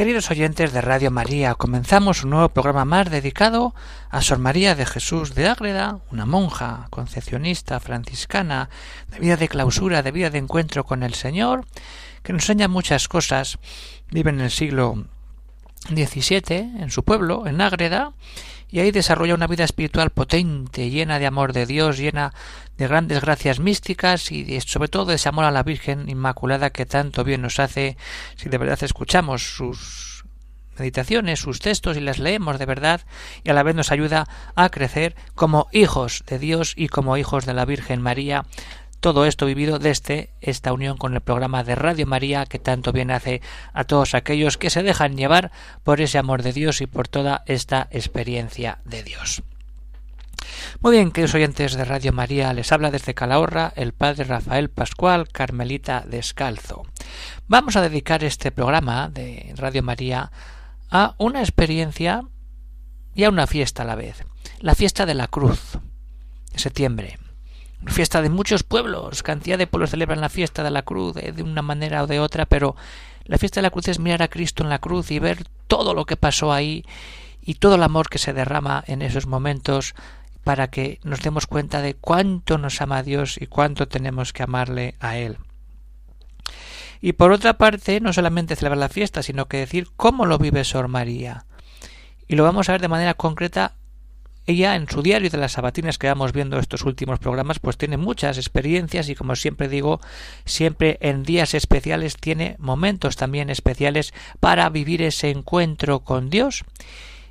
Queridos 0.00 0.30
oyentes 0.30 0.72
de 0.72 0.80
Radio 0.80 1.10
María, 1.10 1.54
comenzamos 1.54 2.24
un 2.24 2.30
nuevo 2.30 2.48
programa 2.48 2.86
más 2.86 3.10
dedicado 3.10 3.74
a 4.08 4.22
Sor 4.22 4.38
María 4.38 4.74
de 4.74 4.86
Jesús 4.86 5.34
de 5.34 5.46
Ágreda, 5.46 5.98
una 6.10 6.24
monja 6.24 6.86
concepcionista 6.88 7.78
franciscana, 7.80 8.70
de 9.10 9.18
vida 9.18 9.36
de 9.36 9.48
clausura, 9.48 10.02
de 10.02 10.10
vida 10.10 10.30
de 10.30 10.38
encuentro 10.38 10.84
con 10.84 11.02
el 11.02 11.12
Señor, 11.12 11.66
que 12.22 12.32
nos 12.32 12.44
enseña 12.44 12.66
muchas 12.66 13.08
cosas. 13.08 13.58
Vive 14.10 14.30
en 14.30 14.40
el 14.40 14.50
siglo 14.50 15.04
XVII 15.90 16.80
en 16.80 16.90
su 16.90 17.02
pueblo, 17.02 17.46
en 17.46 17.60
Ágreda, 17.60 18.14
y 18.70 18.80
ahí 18.80 18.90
desarrolla 18.90 19.34
una 19.34 19.46
vida 19.46 19.64
espiritual 19.64 20.10
potente, 20.10 20.90
llena 20.90 21.18
de 21.18 21.26
amor 21.26 21.52
de 21.52 21.66
Dios, 21.66 21.98
llena 21.98 22.32
de 22.78 22.86
grandes 22.86 23.20
gracias 23.20 23.58
místicas 23.58 24.32
y 24.32 24.60
sobre 24.60 24.88
todo 24.88 25.06
de 25.06 25.16
ese 25.16 25.28
amor 25.28 25.44
a 25.44 25.50
la 25.50 25.62
Virgen 25.62 26.08
Inmaculada 26.08 26.70
que 26.70 26.86
tanto 26.86 27.24
bien 27.24 27.42
nos 27.42 27.58
hace 27.58 27.96
si 28.36 28.48
de 28.48 28.58
verdad 28.58 28.82
escuchamos 28.82 29.42
sus 29.42 30.24
meditaciones, 30.78 31.40
sus 31.40 31.60
textos 31.60 31.96
y 31.96 32.00
las 32.00 32.18
leemos 32.18 32.58
de 32.58 32.66
verdad 32.66 33.02
y 33.44 33.50
a 33.50 33.54
la 33.54 33.62
vez 33.62 33.74
nos 33.74 33.92
ayuda 33.92 34.26
a 34.54 34.70
crecer 34.70 35.14
como 35.34 35.68
hijos 35.72 36.24
de 36.26 36.38
Dios 36.38 36.72
y 36.76 36.88
como 36.88 37.16
hijos 37.16 37.46
de 37.46 37.54
la 37.54 37.64
Virgen 37.66 38.00
María. 38.00 38.44
Todo 39.00 39.24
esto 39.24 39.46
vivido 39.46 39.78
desde 39.78 40.30
esta 40.42 40.74
unión 40.74 40.98
con 40.98 41.14
el 41.14 41.22
programa 41.22 41.64
de 41.64 41.74
Radio 41.74 42.06
María 42.06 42.44
que 42.44 42.58
tanto 42.58 42.92
bien 42.92 43.10
hace 43.10 43.40
a 43.72 43.84
todos 43.84 44.14
aquellos 44.14 44.58
que 44.58 44.68
se 44.68 44.82
dejan 44.82 45.16
llevar 45.16 45.52
por 45.84 46.02
ese 46.02 46.18
amor 46.18 46.42
de 46.42 46.52
Dios 46.52 46.82
y 46.82 46.86
por 46.86 47.08
toda 47.08 47.42
esta 47.46 47.88
experiencia 47.90 48.78
de 48.84 49.02
Dios. 49.02 49.42
Muy 50.80 50.92
bien, 50.92 51.12
queridos 51.12 51.34
oyentes 51.34 51.74
de 51.74 51.84
Radio 51.84 52.12
María, 52.12 52.52
les 52.52 52.72
habla 52.72 52.90
desde 52.90 53.14
Calahorra 53.14 53.72
el 53.74 53.92
padre 53.92 54.24
Rafael 54.24 54.68
Pascual, 54.68 55.28
Carmelita 55.28 56.04
Descalzo. 56.06 56.84
Vamos 57.48 57.76
a 57.76 57.82
dedicar 57.82 58.22
este 58.22 58.50
programa 58.50 59.08
de 59.08 59.54
Radio 59.56 59.82
María 59.82 60.30
a 60.90 61.14
una 61.18 61.40
experiencia 61.40 62.24
y 63.14 63.24
a 63.24 63.30
una 63.30 63.46
fiesta 63.46 63.82
a 63.82 63.86
la 63.86 63.94
vez. 63.94 64.24
La 64.60 64.74
fiesta 64.74 65.06
de 65.06 65.14
la 65.14 65.28
cruz, 65.28 65.78
septiembre. 66.54 67.18
Fiesta 67.86 68.20
de 68.22 68.28
muchos 68.28 68.62
pueblos, 68.62 69.22
cantidad 69.22 69.56
de 69.56 69.66
pueblos 69.66 69.90
celebran 69.90 70.20
la 70.20 70.28
fiesta 70.28 70.62
de 70.62 70.70
la 70.70 70.82
cruz 70.82 71.14
de 71.14 71.42
una 71.42 71.62
manera 71.62 72.02
o 72.02 72.06
de 72.06 72.20
otra, 72.20 72.46
pero 72.46 72.76
la 73.24 73.38
fiesta 73.38 73.60
de 73.60 73.62
la 73.62 73.70
cruz 73.70 73.88
es 73.88 73.98
mirar 73.98 74.22
a 74.22 74.28
Cristo 74.28 74.62
en 74.62 74.68
la 74.68 74.80
cruz 74.80 75.10
y 75.10 75.18
ver 75.18 75.44
todo 75.66 75.94
lo 75.94 76.04
que 76.04 76.16
pasó 76.16 76.52
ahí 76.52 76.84
y 77.40 77.54
todo 77.54 77.76
el 77.76 77.82
amor 77.82 78.08
que 78.08 78.18
se 78.18 78.32
derrama 78.32 78.84
en 78.86 79.02
esos 79.02 79.26
momentos 79.26 79.94
para 80.44 80.68
que 80.68 81.00
nos 81.04 81.22
demos 81.22 81.46
cuenta 81.46 81.80
de 81.80 81.94
cuánto 81.94 82.58
nos 82.58 82.80
ama 82.80 83.02
Dios 83.02 83.38
y 83.40 83.46
cuánto 83.46 83.88
tenemos 83.88 84.32
que 84.32 84.42
amarle 84.42 84.94
a 85.00 85.16
Él. 85.16 85.38
Y 87.00 87.12
por 87.14 87.32
otra 87.32 87.54
parte, 87.54 88.00
no 88.00 88.12
solamente 88.12 88.56
celebrar 88.56 88.78
la 88.78 88.88
fiesta, 88.88 89.22
sino 89.22 89.46
que 89.46 89.58
decir 89.58 89.88
cómo 89.96 90.26
lo 90.26 90.38
vive 90.38 90.64
Sor 90.64 90.88
María. 90.88 91.46
Y 92.28 92.36
lo 92.36 92.44
vamos 92.44 92.68
a 92.68 92.72
ver 92.72 92.80
de 92.80 92.88
manera 92.88 93.14
concreta. 93.14 93.74
Ella 94.46 94.76
en 94.76 94.88
su 94.88 95.02
diario 95.02 95.30
de 95.30 95.38
las 95.38 95.52
sabatinas 95.52 95.98
que 95.98 96.08
vamos 96.08 96.32
viendo 96.32 96.58
estos 96.58 96.84
últimos 96.84 97.18
programas, 97.18 97.58
pues 97.58 97.76
tiene 97.76 97.96
muchas 97.96 98.38
experiencias 98.38 99.08
y 99.08 99.14
como 99.14 99.36
siempre 99.36 99.68
digo, 99.68 100.00
siempre 100.44 100.98
en 101.00 101.22
días 101.22 101.54
especiales 101.54 102.16
tiene 102.16 102.56
momentos 102.58 103.16
también 103.16 103.50
especiales 103.50 104.12
para 104.40 104.68
vivir 104.70 105.02
ese 105.02 105.30
encuentro 105.30 106.00
con 106.00 106.30
Dios. 106.30 106.64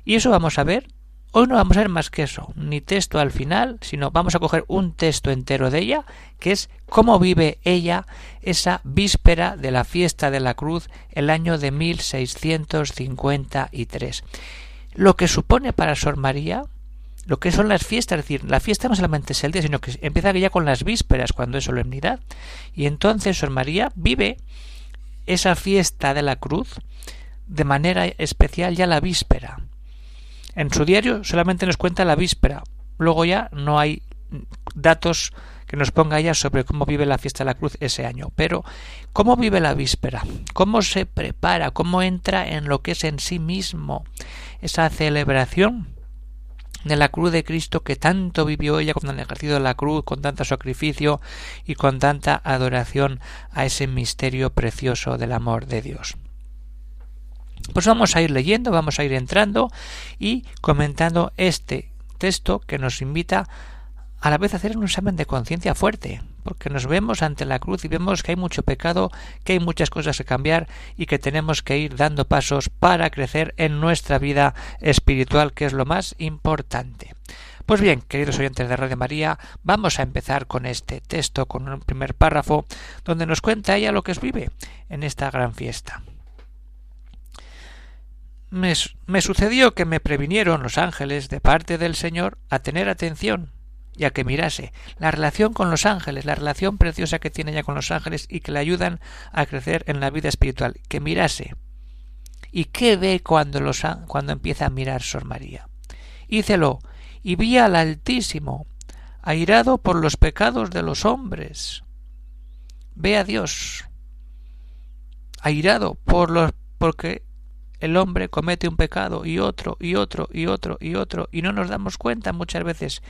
Y 0.04 0.14
eso 0.14 0.30
vamos 0.30 0.58
a 0.58 0.64
ver 0.64 0.86
Hoy 1.32 1.46
no 1.46 1.54
vamos 1.54 1.76
a 1.76 1.80
ver 1.80 1.88
más 1.88 2.10
que 2.10 2.24
eso, 2.24 2.52
ni 2.56 2.80
texto 2.80 3.20
al 3.20 3.30
final, 3.30 3.78
sino 3.82 4.10
vamos 4.10 4.34
a 4.34 4.40
coger 4.40 4.64
un 4.66 4.94
texto 4.94 5.30
entero 5.30 5.70
de 5.70 5.78
ella, 5.78 6.04
que 6.40 6.50
es 6.50 6.70
cómo 6.88 7.20
vive 7.20 7.60
ella 7.62 8.04
esa 8.42 8.80
víspera 8.82 9.56
de 9.56 9.70
la 9.70 9.84
fiesta 9.84 10.32
de 10.32 10.40
la 10.40 10.54
cruz 10.54 10.90
el 11.12 11.30
año 11.30 11.56
de 11.56 11.70
1653. 11.70 14.24
Lo 14.94 15.14
que 15.14 15.28
supone 15.28 15.72
para 15.72 15.94
Sor 15.94 16.16
María 16.16 16.64
lo 17.30 17.38
que 17.38 17.52
son 17.52 17.68
las 17.68 17.86
fiestas, 17.86 18.18
es 18.18 18.24
decir, 18.24 18.50
la 18.50 18.58
fiesta 18.58 18.88
no 18.88 18.96
solamente 18.96 19.34
es 19.34 19.44
el 19.44 19.52
día, 19.52 19.62
sino 19.62 19.80
que 19.80 19.98
empieza 20.02 20.32
ya 20.32 20.50
con 20.50 20.64
las 20.64 20.82
vísperas, 20.82 21.32
cuando 21.32 21.58
es 21.58 21.64
solemnidad. 21.64 22.18
Y 22.74 22.86
entonces 22.86 23.38
Sor 23.38 23.50
María 23.50 23.92
vive 23.94 24.36
esa 25.26 25.54
fiesta 25.54 26.12
de 26.12 26.22
la 26.22 26.36
cruz 26.36 26.80
de 27.46 27.64
manera 27.64 28.06
especial 28.06 28.76
ya 28.76 28.86
la 28.86 29.00
víspera 29.00 29.58
en 30.54 30.72
su 30.72 30.84
diario 30.84 31.24
solamente 31.24 31.66
nos 31.66 31.76
cuenta 31.76 32.04
la 32.04 32.16
víspera. 32.16 32.62
Luego 32.98 33.24
ya 33.24 33.48
no 33.52 33.78
hay 33.78 34.02
datos 34.74 35.32
que 35.66 35.76
nos 35.76 35.92
ponga 35.92 36.18
ella 36.18 36.34
sobre 36.34 36.64
cómo 36.64 36.84
vive 36.84 37.06
la 37.06 37.18
fiesta 37.18 37.44
de 37.44 37.46
la 37.46 37.54
cruz 37.54 37.76
ese 37.80 38.04
año. 38.04 38.32
Pero, 38.34 38.64
¿cómo 39.12 39.36
vive 39.36 39.60
la 39.60 39.74
víspera? 39.74 40.22
¿Cómo 40.52 40.82
se 40.82 41.06
prepara? 41.06 41.70
¿Cómo 41.70 42.02
entra 42.02 42.48
en 42.48 42.68
lo 42.68 42.82
que 42.82 42.92
es 42.92 43.04
en 43.04 43.20
sí 43.20 43.38
mismo 43.38 44.04
esa 44.60 44.88
celebración 44.90 45.88
de 46.84 46.96
la 46.96 47.08
cruz 47.08 47.32
de 47.32 47.44
Cristo 47.44 47.82
que 47.82 47.96
tanto 47.96 48.44
vivió 48.44 48.78
ella 48.78 48.94
con 48.94 49.08
el 49.10 49.18
ejercicio 49.20 49.54
de 49.54 49.60
la 49.60 49.74
cruz, 49.74 50.04
con 50.04 50.22
tanto 50.22 50.44
sacrificio 50.44 51.20
y 51.64 51.74
con 51.74 51.98
tanta 51.98 52.40
adoración 52.44 53.20
a 53.52 53.64
ese 53.64 53.86
misterio 53.86 54.50
precioso 54.50 55.18
del 55.18 55.32
amor 55.32 55.66
de 55.66 55.82
Dios? 55.82 56.16
Pues 57.72 57.86
vamos 57.86 58.16
a 58.16 58.22
ir 58.22 58.30
leyendo, 58.30 58.70
vamos 58.70 58.98
a 58.98 59.04
ir 59.04 59.12
entrando 59.12 59.70
y 60.18 60.44
comentando 60.60 61.32
este 61.36 61.92
texto 62.18 62.60
que 62.60 62.78
nos 62.78 63.00
invita 63.02 63.48
a 64.20 64.30
la 64.30 64.38
vez 64.38 64.54
a 64.54 64.56
hacer 64.56 64.76
un 64.76 64.84
examen 64.84 65.16
de 65.16 65.26
conciencia 65.26 65.74
fuerte, 65.74 66.22
porque 66.42 66.70
nos 66.70 66.86
vemos 66.86 67.22
ante 67.22 67.44
la 67.44 67.58
cruz 67.58 67.84
y 67.84 67.88
vemos 67.88 68.22
que 68.22 68.32
hay 68.32 68.36
mucho 68.36 68.62
pecado, 68.62 69.10
que 69.44 69.54
hay 69.54 69.60
muchas 69.60 69.90
cosas 69.90 70.18
que 70.18 70.24
cambiar 70.24 70.68
y 70.96 71.06
que 71.06 71.18
tenemos 71.18 71.62
que 71.62 71.78
ir 71.78 71.96
dando 71.96 72.26
pasos 72.26 72.68
para 72.68 73.10
crecer 73.10 73.54
en 73.56 73.80
nuestra 73.80 74.18
vida 74.18 74.54
espiritual, 74.80 75.52
que 75.52 75.66
es 75.66 75.72
lo 75.72 75.86
más 75.86 76.14
importante. 76.18 77.14
Pues 77.66 77.80
bien, 77.80 78.02
queridos 78.02 78.38
oyentes 78.38 78.68
de 78.68 78.76
Radio 78.76 78.96
María, 78.96 79.38
vamos 79.62 79.98
a 79.98 80.02
empezar 80.02 80.46
con 80.46 80.66
este 80.66 81.00
texto, 81.00 81.46
con 81.46 81.68
un 81.68 81.80
primer 81.80 82.14
párrafo, 82.14 82.66
donde 83.04 83.26
nos 83.26 83.40
cuenta 83.40 83.76
ella 83.76 83.92
lo 83.92 84.02
que 84.02 84.14
vive 84.20 84.50
en 84.88 85.04
esta 85.04 85.30
gran 85.30 85.54
fiesta 85.54 86.02
me, 88.50 88.74
sucedió 89.20 89.74
que 89.74 89.84
me 89.84 90.00
previnieron 90.00 90.62
los 90.62 90.76
ángeles 90.76 91.28
de 91.28 91.40
parte 91.40 91.78
del 91.78 91.94
Señor 91.94 92.38
a 92.50 92.58
tener 92.58 92.88
atención 92.88 93.52
y 93.96 94.04
a 94.04 94.10
que 94.10 94.24
mirase 94.24 94.72
la 94.98 95.10
relación 95.10 95.52
con 95.52 95.70
los 95.70 95.86
ángeles, 95.86 96.24
la 96.24 96.34
relación 96.34 96.78
preciosa 96.78 97.18
que 97.18 97.30
tiene 97.30 97.52
ella 97.52 97.62
con 97.62 97.74
los 97.74 97.90
ángeles 97.90 98.26
y 98.28 98.40
que 98.40 98.52
le 98.52 98.58
ayudan 98.58 99.00
a 99.32 99.46
crecer 99.46 99.84
en 99.86 100.00
la 100.00 100.10
vida 100.10 100.28
espiritual, 100.28 100.80
que 100.88 101.00
mirase. 101.00 101.54
¿Y 102.52 102.64
qué 102.66 102.96
ve 102.96 103.20
cuando, 103.20 103.60
los, 103.60 103.82
cuando 104.06 104.32
empieza 104.32 104.66
a 104.66 104.70
mirar 104.70 105.02
Sor 105.02 105.24
María? 105.24 105.68
Hícelo, 106.28 106.80
y 107.22 107.36
vi 107.36 107.58
al 107.58 107.76
Altísimo, 107.76 108.66
airado 109.22 109.78
por 109.78 109.96
los 109.96 110.16
pecados 110.16 110.70
de 110.70 110.82
los 110.82 111.04
hombres. 111.04 111.84
Ve 112.94 113.16
a 113.16 113.24
Dios, 113.24 113.84
airado 115.40 115.94
por 115.94 116.30
los 116.30 116.52
porque 116.78 117.22
el 117.80 117.96
hombre 117.96 118.28
comete 118.28 118.68
un 118.68 118.76
pecado 118.76 119.24
y 119.24 119.38
otro 119.38 119.76
y 119.80 119.94
otro 119.96 120.28
y 120.32 120.46
otro 120.46 120.78
y 120.80 120.94
otro 120.94 121.28
y 121.32 121.42
no 121.42 121.52
nos 121.52 121.68
damos 121.68 121.98
cuenta 121.98 122.32
muchas 122.32 122.62
veces. 122.62 123.02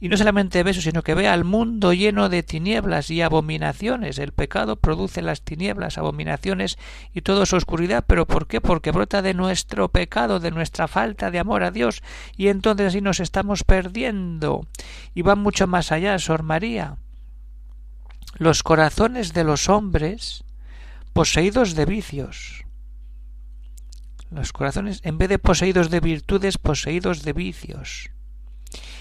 Y 0.00 0.08
no 0.08 0.16
solamente 0.16 0.62
ve 0.62 0.70
eso, 0.70 0.80
sino 0.80 1.02
que 1.02 1.14
ve 1.14 1.26
al 1.26 1.42
mundo 1.44 1.92
lleno 1.92 2.28
de 2.28 2.44
tinieblas 2.44 3.10
y 3.10 3.20
abominaciones. 3.20 4.18
El 4.18 4.30
pecado 4.30 4.76
produce 4.76 5.22
las 5.22 5.42
tinieblas, 5.42 5.98
abominaciones 5.98 6.78
y 7.12 7.22
toda 7.22 7.46
su 7.46 7.56
oscuridad. 7.56 8.04
¿Pero 8.06 8.24
por 8.24 8.46
qué? 8.46 8.60
Porque 8.60 8.92
brota 8.92 9.22
de 9.22 9.34
nuestro 9.34 9.88
pecado, 9.88 10.38
de 10.38 10.52
nuestra 10.52 10.86
falta 10.86 11.32
de 11.32 11.40
amor 11.40 11.64
a 11.64 11.72
Dios. 11.72 12.02
Y 12.36 12.46
entonces 12.46 12.88
así 12.88 13.00
nos 13.00 13.18
estamos 13.18 13.64
perdiendo. 13.64 14.66
Y 15.14 15.22
va 15.22 15.34
mucho 15.34 15.66
más 15.66 15.90
allá, 15.90 16.16
Sor 16.20 16.44
María. 16.44 16.98
Los 18.36 18.62
corazones 18.62 19.32
de 19.32 19.42
los 19.42 19.68
hombres 19.68 20.44
poseídos 21.12 21.74
de 21.74 21.86
vicios, 21.86 22.64
los 24.30 24.52
corazones, 24.52 25.00
en 25.04 25.18
vez 25.18 25.28
de 25.28 25.38
poseídos 25.38 25.90
de 25.90 26.00
virtudes, 26.00 26.58
poseídos 26.58 27.22
de 27.22 27.32
vicios. 27.32 28.10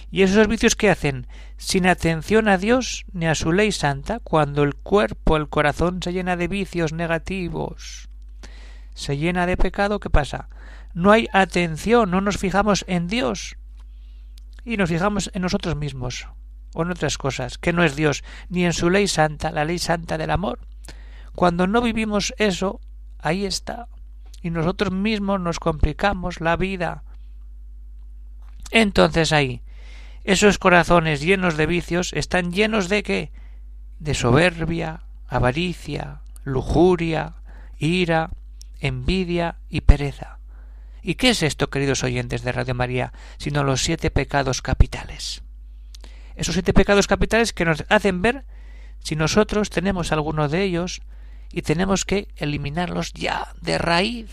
¿Y 0.10 0.22
esos 0.22 0.48
vicios 0.48 0.76
qué 0.76 0.90
hacen? 0.90 1.28
Sin 1.58 1.86
atención 1.86 2.48
a 2.48 2.58
Dios 2.58 3.06
ni 3.12 3.28
a 3.28 3.36
su 3.36 3.52
ley 3.52 3.72
santa, 3.72 4.20
cuando 4.20 4.64
el 4.64 4.76
cuerpo, 4.76 5.36
el 5.36 5.50
corazón 5.50 6.02
se 6.02 6.14
llena 6.14 6.38
de 6.38 6.48
vicios 6.48 6.94
negativos, 6.94 8.10
se 8.94 9.18
llena 9.18 9.46
de 9.46 9.58
pecado, 9.58 10.00
¿qué 10.00 10.10
pasa? 10.10 10.50
No 10.94 11.12
hay 11.12 11.28
atención, 11.34 12.10
no 12.10 12.22
nos 12.22 12.38
fijamos 12.38 12.86
en 12.88 13.08
Dios 13.08 13.58
y 14.64 14.78
nos 14.78 14.90
fijamos 14.90 15.30
en 15.34 15.42
nosotros 15.42 15.76
mismos 15.76 16.28
o 16.74 16.84
en 16.84 16.92
otras 16.92 17.18
cosas, 17.18 17.58
que 17.58 17.74
no 17.74 17.84
es 17.84 17.96
Dios, 17.96 18.24
ni 18.50 18.66
en 18.66 18.74
su 18.74 18.90
ley 18.90 19.08
santa, 19.08 19.52
la 19.52 19.66
ley 19.66 19.80
santa 19.80 20.18
del 20.18 20.32
amor. 20.32 20.60
Cuando 21.36 21.68
no 21.68 21.82
vivimos 21.82 22.34
eso, 22.38 22.80
ahí 23.20 23.46
está. 23.46 23.88
Y 24.42 24.50
nosotros 24.50 24.92
mismos 24.92 25.40
nos 25.40 25.60
complicamos 25.60 26.42
la 26.42 26.56
vida. 26.56 27.04
Entonces 28.72 29.32
ahí, 29.32 29.62
esos 30.24 30.60
corazones 30.60 31.22
llenos 31.22 31.58
de 31.58 31.66
vicios 31.66 32.14
están 32.14 32.52
llenos 32.52 32.90
de 32.90 33.04
qué? 33.04 33.32
De 34.00 34.14
soberbia, 34.14 35.04
avaricia, 35.28 36.22
lujuria, 36.44 37.36
ira, 37.78 38.30
envidia 38.80 39.58
y 39.70 39.82
pereza. 39.82 40.40
¿Y 41.02 41.16
qué 41.16 41.30
es 41.30 41.44
esto, 41.44 41.70
queridos 41.70 42.04
oyentes 42.04 42.44
de 42.44 42.52
Radio 42.52 42.76
María, 42.76 43.14
sino 43.38 43.64
los 43.64 43.82
siete 43.82 44.12
pecados 44.12 44.62
capitales? 44.62 45.44
Esos 46.36 46.54
siete 46.54 46.74
pecados 46.74 47.08
capitales 47.08 47.54
que 47.54 47.66
nos 47.66 47.86
hacen 47.90 48.22
ver 48.22 48.46
si 49.00 49.16
nosotros 49.16 49.70
tenemos 49.70 50.12
alguno 50.12 50.50
de 50.50 50.64
ellos 50.64 51.02
y 51.52 51.62
tenemos 51.62 52.06
que 52.06 52.28
eliminarlos 52.36 53.14
ya, 53.14 53.54
de 53.62 53.78
raíz. 53.78 54.30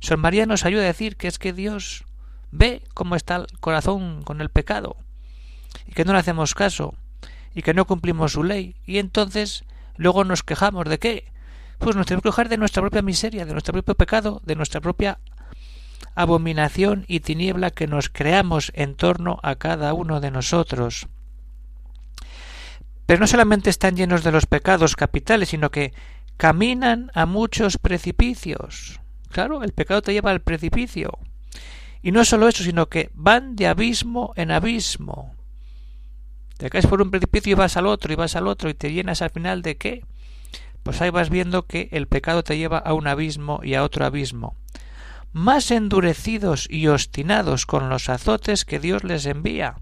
San 0.00 0.20
María 0.20 0.46
nos 0.46 0.64
ayuda 0.64 0.82
a 0.82 0.86
decir 0.86 1.16
que 1.16 1.28
es 1.28 1.38
que 1.38 1.52
Dios 1.52 2.04
ve 2.50 2.82
cómo 2.94 3.16
está 3.16 3.36
el 3.36 3.46
corazón 3.60 4.22
con 4.22 4.40
el 4.40 4.48
pecado 4.48 4.96
y 5.86 5.92
que 5.92 6.04
no 6.04 6.12
le 6.12 6.20
hacemos 6.20 6.54
caso 6.54 6.94
y 7.54 7.62
que 7.62 7.74
no 7.74 7.86
cumplimos 7.86 8.32
su 8.32 8.44
ley. 8.44 8.76
Y 8.86 8.98
entonces 8.98 9.64
luego 9.96 10.24
nos 10.24 10.42
quejamos 10.42 10.88
de 10.88 10.98
qué 10.98 11.32
pues 11.78 11.94
nos 11.94 12.06
tenemos 12.06 12.22
que 12.22 12.30
quejar 12.30 12.48
de 12.48 12.56
nuestra 12.56 12.82
propia 12.82 13.02
miseria 13.02 13.46
de 13.46 13.52
nuestro 13.52 13.72
propio 13.72 13.94
pecado 13.94 14.40
de 14.44 14.56
nuestra 14.56 14.80
propia 14.80 15.20
abominación 16.14 17.04
y 17.06 17.20
tiniebla 17.20 17.70
que 17.70 17.86
nos 17.86 18.08
creamos 18.08 18.72
en 18.74 18.96
torno 18.96 19.38
a 19.42 19.56
cada 19.56 19.94
uno 19.94 20.20
de 20.20 20.30
nosotros 20.30 21.06
pero 23.08 23.18
no 23.18 23.26
solamente 23.26 23.70
están 23.70 23.96
llenos 23.96 24.22
de 24.22 24.30
los 24.30 24.44
pecados 24.44 24.94
capitales 24.94 25.48
sino 25.48 25.70
que 25.70 25.94
caminan 26.36 27.10
a 27.14 27.26
muchos 27.26 27.78
precipicios 27.78 29.00
claro 29.30 29.64
el 29.64 29.72
pecado 29.72 30.02
te 30.02 30.12
lleva 30.12 30.30
al 30.30 30.42
precipicio 30.42 31.18
y 32.02 32.12
no 32.12 32.24
solo 32.24 32.48
eso, 32.48 32.62
sino 32.62 32.88
que 32.88 33.10
van 33.14 33.56
de 33.56 33.66
abismo 33.66 34.32
en 34.36 34.50
abismo. 34.50 35.34
Te 36.56 36.70
caes 36.70 36.86
por 36.86 37.02
un 37.02 37.10
precipicio 37.10 37.52
y 37.52 37.54
vas 37.54 37.76
al 37.76 37.86
otro 37.86 38.12
y 38.12 38.16
vas 38.16 38.36
al 38.36 38.48
otro 38.48 38.68
y 38.68 38.74
te 38.74 38.92
llenas 38.92 39.22
al 39.22 39.30
final 39.30 39.62
de 39.62 39.76
qué? 39.76 40.04
Pues 40.82 41.00
ahí 41.00 41.10
vas 41.10 41.30
viendo 41.30 41.66
que 41.66 41.88
el 41.92 42.06
pecado 42.06 42.42
te 42.42 42.56
lleva 42.56 42.78
a 42.78 42.94
un 42.94 43.06
abismo 43.06 43.60
y 43.62 43.74
a 43.74 43.84
otro 43.84 44.04
abismo. 44.04 44.56
Más 45.32 45.70
endurecidos 45.70 46.66
y 46.70 46.88
obstinados 46.88 47.66
con 47.66 47.88
los 47.88 48.08
azotes 48.08 48.64
que 48.64 48.80
Dios 48.80 49.04
les 49.04 49.26
envía. 49.26 49.76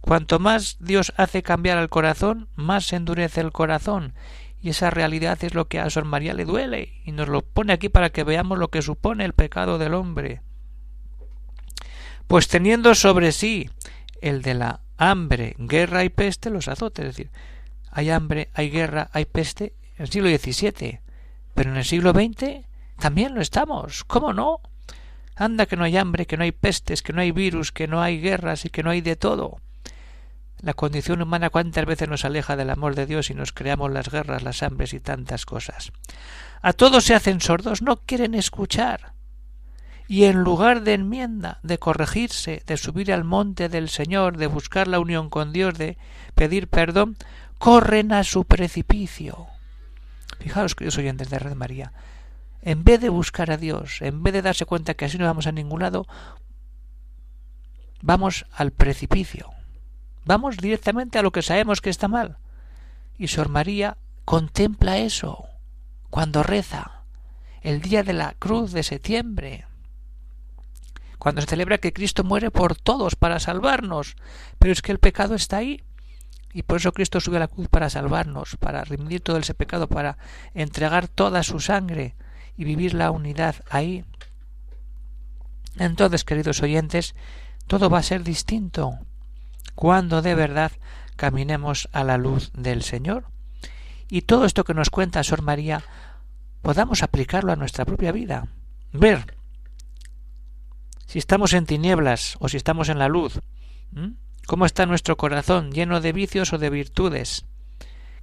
Cuanto 0.00 0.38
más 0.38 0.76
Dios 0.80 1.12
hace 1.16 1.42
cambiar 1.42 1.78
al 1.78 1.88
corazón, 1.88 2.48
más 2.56 2.92
endurece 2.92 3.40
el 3.40 3.52
corazón 3.52 4.14
y 4.62 4.70
esa 4.70 4.90
realidad 4.90 5.42
es 5.42 5.54
lo 5.54 5.68
que 5.68 5.80
a 5.80 5.88
Sor 5.88 6.04
María 6.04 6.34
le 6.34 6.44
duele 6.44 6.92
y 7.04 7.12
nos 7.12 7.28
lo 7.28 7.42
pone 7.42 7.72
aquí 7.72 7.88
para 7.88 8.10
que 8.10 8.24
veamos 8.24 8.58
lo 8.58 8.68
que 8.68 8.82
supone 8.82 9.24
el 9.24 9.32
pecado 9.32 9.78
del 9.78 9.94
hombre. 9.94 10.42
Pues 12.26 12.46
teniendo 12.48 12.94
sobre 12.94 13.32
sí 13.32 13.70
el 14.20 14.42
de 14.42 14.54
la 14.54 14.80
hambre, 14.98 15.56
guerra 15.58 16.04
y 16.04 16.10
peste, 16.10 16.50
los 16.50 16.68
azotes, 16.68 17.06
es 17.06 17.16
decir, 17.16 17.30
hay 17.90 18.10
hambre, 18.10 18.50
hay 18.54 18.70
guerra, 18.70 19.08
hay 19.12 19.24
peste 19.24 19.72
en 19.96 20.02
el 20.02 20.10
siglo 20.10 20.28
XVII, 20.28 21.00
pero 21.54 21.70
en 21.70 21.76
el 21.78 21.84
siglo 21.84 22.12
XX 22.12 22.66
también 22.98 23.34
lo 23.34 23.40
estamos, 23.40 24.04
¿cómo 24.04 24.34
no? 24.34 24.60
Anda 25.34 25.64
que 25.64 25.76
no 25.76 25.84
hay 25.84 25.96
hambre, 25.96 26.26
que 26.26 26.36
no 26.36 26.44
hay 26.44 26.52
pestes, 26.52 27.02
que 27.02 27.14
no 27.14 27.22
hay 27.22 27.32
virus, 27.32 27.72
que 27.72 27.88
no 27.88 28.02
hay 28.02 28.20
guerras 28.20 28.66
y 28.66 28.70
que 28.70 28.82
no 28.82 28.90
hay 28.90 29.00
de 29.00 29.16
todo. 29.16 29.58
La 30.62 30.74
condición 30.74 31.22
humana 31.22 31.48
cuántas 31.48 31.86
veces 31.86 32.08
nos 32.08 32.24
aleja 32.24 32.54
del 32.54 32.70
amor 32.70 32.94
de 32.94 33.06
Dios 33.06 33.30
y 33.30 33.34
nos 33.34 33.52
creamos 33.52 33.90
las 33.90 34.10
guerras, 34.10 34.42
las 34.42 34.62
hambres 34.62 34.92
y 34.92 35.00
tantas 35.00 35.46
cosas. 35.46 35.92
A 36.60 36.74
todos 36.74 37.04
se 37.04 37.14
hacen 37.14 37.40
sordos, 37.40 37.80
no 37.80 37.96
quieren 37.96 38.34
escuchar. 38.34 39.14
Y 40.06 40.24
en 40.24 40.40
lugar 40.42 40.82
de 40.82 40.94
enmienda, 40.94 41.60
de 41.62 41.78
corregirse, 41.78 42.62
de 42.66 42.76
subir 42.76 43.12
al 43.12 43.24
monte 43.24 43.68
del 43.68 43.88
Señor, 43.88 44.36
de 44.36 44.48
buscar 44.48 44.88
la 44.88 44.98
unión 44.98 45.30
con 45.30 45.52
Dios, 45.52 45.78
de 45.78 45.96
pedir 46.34 46.68
perdón, 46.68 47.16
corren 47.58 48.12
a 48.12 48.24
su 48.24 48.44
precipicio. 48.44 49.46
Fijaos, 50.40 50.74
queridos 50.74 50.98
oyentes 50.98 51.30
de 51.30 51.38
Red 51.38 51.54
María, 51.54 51.92
en 52.62 52.84
vez 52.84 53.00
de 53.00 53.08
buscar 53.08 53.50
a 53.50 53.56
Dios, 53.56 54.02
en 54.02 54.22
vez 54.22 54.34
de 54.34 54.42
darse 54.42 54.66
cuenta 54.66 54.94
que 54.94 55.06
así 55.06 55.16
no 55.16 55.24
vamos 55.24 55.46
a 55.46 55.52
ningún 55.52 55.80
lado, 55.80 56.06
vamos 58.02 58.46
al 58.52 58.72
precipicio. 58.72 59.50
Vamos 60.24 60.56
directamente 60.56 61.18
a 61.18 61.22
lo 61.22 61.32
que 61.32 61.42
sabemos 61.42 61.80
que 61.80 61.90
está 61.90 62.08
mal. 62.08 62.36
Y 63.18 63.28
Sor 63.28 63.48
María 63.48 63.96
contempla 64.24 64.98
eso 64.98 65.46
cuando 66.10 66.42
reza 66.42 67.02
el 67.62 67.80
día 67.80 68.02
de 68.02 68.12
la 68.12 68.34
cruz 68.38 68.72
de 68.72 68.82
septiembre, 68.82 69.66
cuando 71.18 71.42
se 71.42 71.48
celebra 71.48 71.78
que 71.78 71.92
Cristo 71.92 72.24
muere 72.24 72.50
por 72.50 72.76
todos 72.76 73.14
para 73.14 73.40
salvarnos, 73.40 74.16
pero 74.58 74.72
es 74.72 74.80
que 74.80 74.92
el 74.92 74.98
pecado 74.98 75.34
está 75.34 75.58
ahí. 75.58 75.82
Y 76.52 76.62
por 76.62 76.78
eso 76.78 76.92
Cristo 76.92 77.20
sube 77.20 77.36
a 77.36 77.40
la 77.40 77.48
cruz 77.48 77.68
para 77.68 77.90
salvarnos, 77.90 78.56
para 78.56 78.82
redimir 78.82 79.20
todo 79.20 79.36
ese 79.36 79.54
pecado, 79.54 79.86
para 79.86 80.18
entregar 80.54 81.06
toda 81.06 81.42
su 81.44 81.60
sangre 81.60 82.16
y 82.56 82.64
vivir 82.64 82.94
la 82.94 83.10
unidad 83.10 83.56
ahí. 83.70 84.04
Entonces, 85.76 86.24
queridos 86.24 86.62
oyentes, 86.62 87.14
todo 87.68 87.88
va 87.88 87.98
a 87.98 88.02
ser 88.02 88.24
distinto 88.24 88.98
cuando 89.74 90.22
de 90.22 90.34
verdad 90.34 90.72
caminemos 91.16 91.88
a 91.92 92.04
la 92.04 92.16
luz 92.16 92.50
del 92.54 92.82
Señor. 92.82 93.26
Y 94.08 94.22
todo 94.22 94.44
esto 94.44 94.64
que 94.64 94.74
nos 94.74 94.90
cuenta 94.90 95.22
Sor 95.22 95.42
María 95.42 95.82
podamos 96.62 97.02
aplicarlo 97.02 97.52
a 97.52 97.56
nuestra 97.56 97.84
propia 97.84 98.12
vida. 98.12 98.48
Ver 98.92 99.36
si 101.06 101.18
estamos 101.18 101.52
en 101.52 101.66
tinieblas 101.66 102.36
o 102.40 102.48
si 102.48 102.56
estamos 102.56 102.88
en 102.88 102.98
la 102.98 103.08
luz. 103.08 103.40
¿Cómo 104.46 104.66
está 104.66 104.86
nuestro 104.86 105.16
corazón 105.16 105.72
lleno 105.72 106.00
de 106.00 106.12
vicios 106.12 106.52
o 106.52 106.58
de 106.58 106.70
virtudes? 106.70 107.46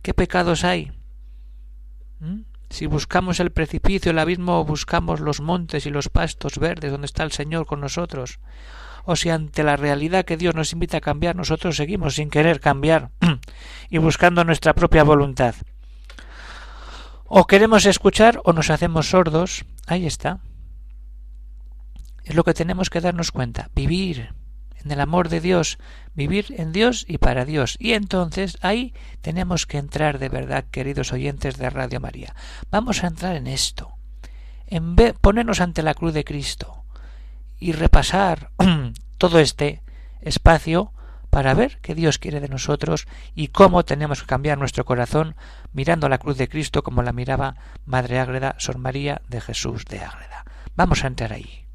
¿Qué 0.01 0.13
pecados 0.13 0.63
hay? 0.63 0.91
Si 2.69 2.85
buscamos 2.85 3.39
el 3.39 3.51
precipicio, 3.51 4.11
el 4.11 4.19
abismo, 4.19 4.59
o 4.59 4.65
buscamos 4.65 5.19
los 5.19 5.39
montes 5.39 5.85
y 5.85 5.89
los 5.89 6.09
pastos 6.09 6.59
verdes 6.59 6.91
donde 6.91 7.05
está 7.05 7.23
el 7.23 7.31
Señor 7.31 7.65
con 7.65 7.79
nosotros, 7.79 8.39
o 9.07 9.15
si 9.15 9.29
ante 9.29 9.63
la 9.63 9.77
realidad 9.77 10.25
que 10.25 10.35
Dios 10.35 10.53
nos 10.53 10.73
invita 10.73 10.97
a 10.97 11.01
cambiar 11.01 11.33
nosotros 11.33 11.77
seguimos 11.77 12.15
sin 12.15 12.29
querer 12.29 12.59
cambiar 12.59 13.09
y 13.89 13.99
buscando 13.99 14.43
nuestra 14.43 14.73
propia 14.73 15.03
voluntad. 15.03 15.55
O 17.23 17.47
queremos 17.47 17.85
escuchar 17.85 18.41
o 18.43 18.51
nos 18.51 18.69
hacemos 18.69 19.09
sordos. 19.09 19.63
Ahí 19.85 20.05
está. 20.05 20.39
Es 22.25 22.35
lo 22.35 22.43
que 22.43 22.53
tenemos 22.53 22.89
que 22.89 22.99
darnos 22.99 23.31
cuenta. 23.31 23.69
Vivir 23.73 24.33
en 24.83 24.91
el 24.91 24.99
amor 24.99 25.29
de 25.29 25.39
Dios, 25.39 25.77
vivir 26.13 26.53
en 26.57 26.73
Dios 26.73 27.05
y 27.07 27.17
para 27.17 27.45
Dios. 27.45 27.77
Y 27.79 27.93
entonces 27.93 28.57
ahí 28.61 28.93
tenemos 29.21 29.65
que 29.65 29.77
entrar 29.77 30.19
de 30.19 30.27
verdad, 30.27 30.65
queridos 30.69 31.13
oyentes 31.13 31.57
de 31.57 31.69
Radio 31.69 32.01
María. 32.01 32.35
Vamos 32.71 33.05
a 33.05 33.07
entrar 33.07 33.37
en 33.37 33.47
esto. 33.47 33.93
En 34.65 34.97
ponernos 35.21 35.61
ante 35.61 35.81
la 35.81 35.93
cruz 35.93 36.13
de 36.13 36.25
Cristo 36.25 36.76
y 37.59 37.71
repasar 37.71 38.51
todo 39.17 39.39
este 39.39 39.81
espacio 40.21 40.91
para 41.29 41.53
ver 41.53 41.79
qué 41.81 41.93
Dios 41.93 42.17
quiere 42.17 42.39
de 42.39 42.49
nosotros 42.49 43.07
y 43.35 43.49
cómo 43.49 43.83
tenemos 43.83 44.21
que 44.21 44.27
cambiar 44.27 44.57
nuestro 44.57 44.85
corazón 44.85 45.35
mirando 45.73 46.09
la 46.09 46.17
cruz 46.17 46.37
de 46.37 46.47
Cristo 46.47 46.83
como 46.83 47.03
la 47.03 47.13
miraba 47.13 47.55
Madre 47.85 48.19
Ágreda, 48.19 48.55
Sor 48.57 48.77
María 48.77 49.21
de 49.27 49.41
Jesús 49.41 49.85
de 49.85 49.99
Ágreda. 49.99 50.45
Vamos 50.75 51.03
a 51.03 51.07
entrar 51.07 51.33
ahí. 51.33 51.65